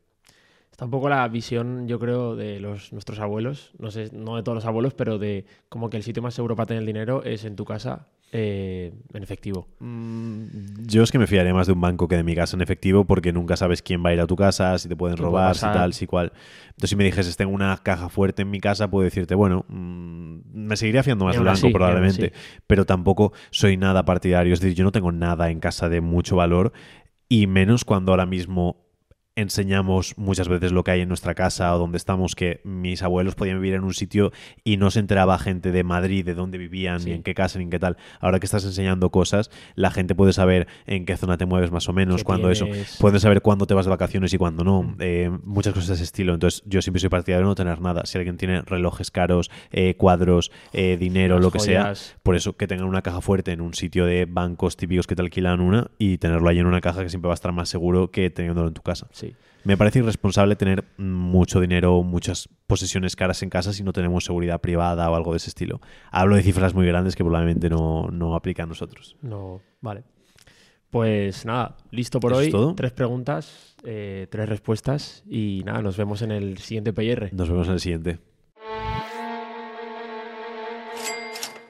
Está 0.72 0.86
un 0.86 0.92
poco 0.92 1.10
la 1.10 1.28
visión, 1.28 1.88
yo 1.88 2.00
creo, 2.00 2.36
de 2.36 2.60
los, 2.60 2.92
nuestros 2.94 3.20
abuelos, 3.20 3.74
no 3.78 3.92
sé, 3.92 4.10
no 4.14 4.38
de 4.38 4.44
todos 4.44 4.56
los 4.56 4.66
abuelos, 4.66 4.94
pero 4.94 5.20
de 5.20 5.46
como 5.70 5.90
que 5.90 5.98
el 5.98 6.04
sitio 6.04 6.24
más 6.24 6.34
seguro 6.34 6.56
para 6.56 6.68
tener 6.68 6.82
el 6.82 6.88
dinero 6.88 7.24
es 7.24 7.44
en 7.46 7.56
tu 7.56 7.66
casa 7.66 8.08
eh, 8.34 8.94
en 9.14 9.24
efectivo. 9.24 9.68
Yo 10.88 11.04
es 11.04 11.12
que 11.12 11.20
me 11.20 11.28
fiaría 11.28 11.54
más 11.54 11.68
de 11.68 11.74
un 11.74 11.82
banco 11.82 12.08
que 12.08 12.16
de 12.16 12.24
mi 12.24 12.34
casa 12.34 12.56
en 12.56 12.62
efectivo 12.62 13.04
porque 13.04 13.34
nunca 13.34 13.58
sabes 13.58 13.82
quién 13.82 14.04
va 14.06 14.12
a 14.12 14.14
ir 14.14 14.22
a 14.22 14.28
tu 14.28 14.38
casa, 14.38 14.78
si 14.78 14.88
te 14.88 14.96
pueden 14.96 15.18
¿Qué 15.18 15.22
puede 15.22 15.32
robar, 15.32 15.56
si 15.56 15.62
tal, 15.62 15.94
si 15.94 16.08
cual. 16.08 16.32
Entonces, 16.70 16.92
si 16.92 16.96
me 16.96 17.04
dijeses, 17.04 17.36
tengo 17.36 17.54
una 17.54 17.76
caja 17.84 18.08
fuerte 18.08 18.44
en 18.44 18.50
mi 18.50 18.62
casa, 18.62 18.90
puedo 18.90 19.04
decirte, 19.04 19.36
bueno, 19.36 19.66
mm, 19.68 20.40
me 20.54 20.78
seguiría 20.78 21.04
fiando 21.04 21.26
más 21.26 21.36
del 21.36 21.44
banco 21.44 21.70
probablemente, 21.74 22.32
pero 22.68 22.86
tampoco 22.86 23.34
soy 23.50 23.76
nada 23.76 24.06
partidario. 24.06 24.54
Es 24.54 24.62
decir, 24.62 24.78
yo 24.78 24.86
no 24.86 24.94
tengo 24.94 25.12
nada 25.12 25.50
en 25.50 25.60
casa 25.60 25.90
de 25.90 26.00
mucho 26.00 26.38
valor 26.38 26.72
y 27.28 27.48
menos 27.48 27.84
cuando 27.84 28.14
ahora 28.14 28.26
mismo 28.26 28.81
enseñamos 29.36 30.18
muchas 30.18 30.48
veces 30.50 30.72
lo 30.72 30.84
que 30.84 30.92
hay 30.92 31.02
en 31.02 31.08
nuestra 31.08 31.34
casa 31.36 31.74
o 31.74 31.80
donde 31.80 31.98
estamos, 31.98 32.36
que 32.36 32.60
mis 32.64 33.02
abuelos 33.02 33.36
podían 33.36 33.62
vivir 33.62 33.76
en 33.76 33.84
un 33.84 33.94
sitio 33.94 34.32
y 34.64 34.78
no 34.78 34.92
se 34.92 35.00
enteraba 35.00 35.40
gente 35.40 35.72
de 35.72 35.84
Madrid, 35.84 36.26
de 36.26 36.34
dónde 36.34 36.58
vivían, 36.58 37.00
Sí. 37.00 37.10
ni 37.10 37.16
en 37.16 37.24
qué 37.24 37.34
casa, 37.34 37.58
ni 37.58 37.64
en 37.66 37.70
qué 37.70 37.80
tal. 37.80 37.98
Ahora 38.20 38.40
que 38.40 38.46
estás 38.46 38.66
enseñando 38.66 39.10
cosas, 39.10 39.50
la 39.76 39.90
gente 39.92 40.16
puede 40.16 40.34
saber 40.34 40.68
en 40.86 41.06
qué 41.06 41.16
zona 41.16 41.38
te 41.38 41.46
mueves 41.46 41.72
más 41.72 41.88
o 41.88 41.94
menos, 41.94 42.18
¿Qué 42.18 42.24
cuándo 42.26 42.52
eso. 42.52 42.68
Pueden 43.00 43.20
saber 43.20 43.42
cuándo 43.42 43.66
te 43.68 43.74
vas 43.74 43.86
de 43.86 43.90
vacaciones 43.90 44.34
y 44.34 44.38
cuándo 44.38 44.64
no. 44.64 44.84
Mm. 44.84 44.96
Eh, 45.00 45.32
muchas 45.44 45.74
cosas 45.74 45.90
de 45.90 45.94
ese 45.96 46.04
estilo. 46.04 46.34
Entonces, 46.34 46.62
yo 46.66 46.82
siempre 46.82 47.00
soy 47.00 47.10
partidario 47.10 47.46
de 47.46 47.50
no 47.52 47.56
tener 47.56 47.80
nada. 47.80 48.06
Si 48.06 48.18
alguien 48.18 48.38
tiene 48.38 48.62
relojes 48.62 49.12
caros, 49.12 49.50
eh, 49.72 49.96
cuadros, 49.96 50.52
eh, 50.74 50.98
dinero, 51.00 51.36
Las 51.36 51.44
lo 51.46 51.52
que 51.52 51.60
sea, 51.60 51.94
por 52.24 52.36
eso 52.36 52.58
que 52.58 52.68
tengan 52.68 52.88
una 52.88 53.02
caja 53.02 53.22
fuerte 53.22 53.52
en 53.52 53.62
un 53.62 53.74
sitio 53.74 54.06
de 54.06 54.26
bancos 54.26 54.76
típicos 54.76 55.08
que 55.08 55.16
te 55.16 55.22
alquilan 55.22 55.62
una 55.62 55.90
y 55.98 56.18
tenerlo 56.18 56.50
ahí 56.50 56.60
en 56.60 56.66
una 56.66 56.82
caja 56.82 57.04
que 57.04 57.10
siempre 57.10 57.28
va 57.28 57.34
a 57.34 57.36
estar 57.36 57.54
más 57.54 57.70
seguro 57.70 58.12
que 58.12 58.30
teniéndolo 58.30 58.68
en 58.68 58.74
tu 58.74 58.82
casa. 58.82 59.08
Sí. 59.12 59.21
Me 59.64 59.78
parece 59.78 60.00
irresponsable 60.00 60.56
tener 60.56 60.84
mucho 60.98 61.60
dinero, 61.60 62.02
muchas 62.02 62.50
posesiones 62.66 63.16
caras 63.16 63.44
en 63.44 63.50
casa 63.50 63.74
si 63.74 63.84
no 63.84 63.94
tenemos 63.94 64.26
seguridad 64.26 64.60
privada 64.60 65.10
o 65.10 65.16
algo 65.16 65.32
de 65.32 65.38
ese 65.38 65.50
estilo. 65.50 65.82
Hablo 66.12 66.36
de 66.36 66.42
cifras 66.44 66.74
muy 66.74 66.88
grandes 66.88 67.16
que 67.16 67.24
probablemente 67.24 67.70
no, 67.70 68.08
no 68.12 68.36
aplican 68.36 68.66
a 68.66 68.70
nosotros. 68.70 69.18
No, 69.22 69.62
vale. 69.82 70.04
Pues 70.90 71.46
nada, 71.46 71.78
listo 71.92 72.20
por 72.20 72.32
¿Eso 72.34 72.42
hoy. 72.42 72.52
todo? 72.52 72.76
Tres 72.76 72.92
preguntas, 72.92 73.76
eh, 73.86 74.28
tres 74.30 74.50
respuestas 74.50 75.24
y 75.30 75.62
nada, 75.66 75.82
nos 75.82 75.96
vemos 75.96 76.22
en 76.22 76.32
el 76.32 76.58
siguiente 76.58 76.92
PR. 76.92 77.30
Nos 77.32 77.50
vemos 77.50 77.68
en 77.68 77.74
el 77.74 77.80
siguiente. 77.80 78.20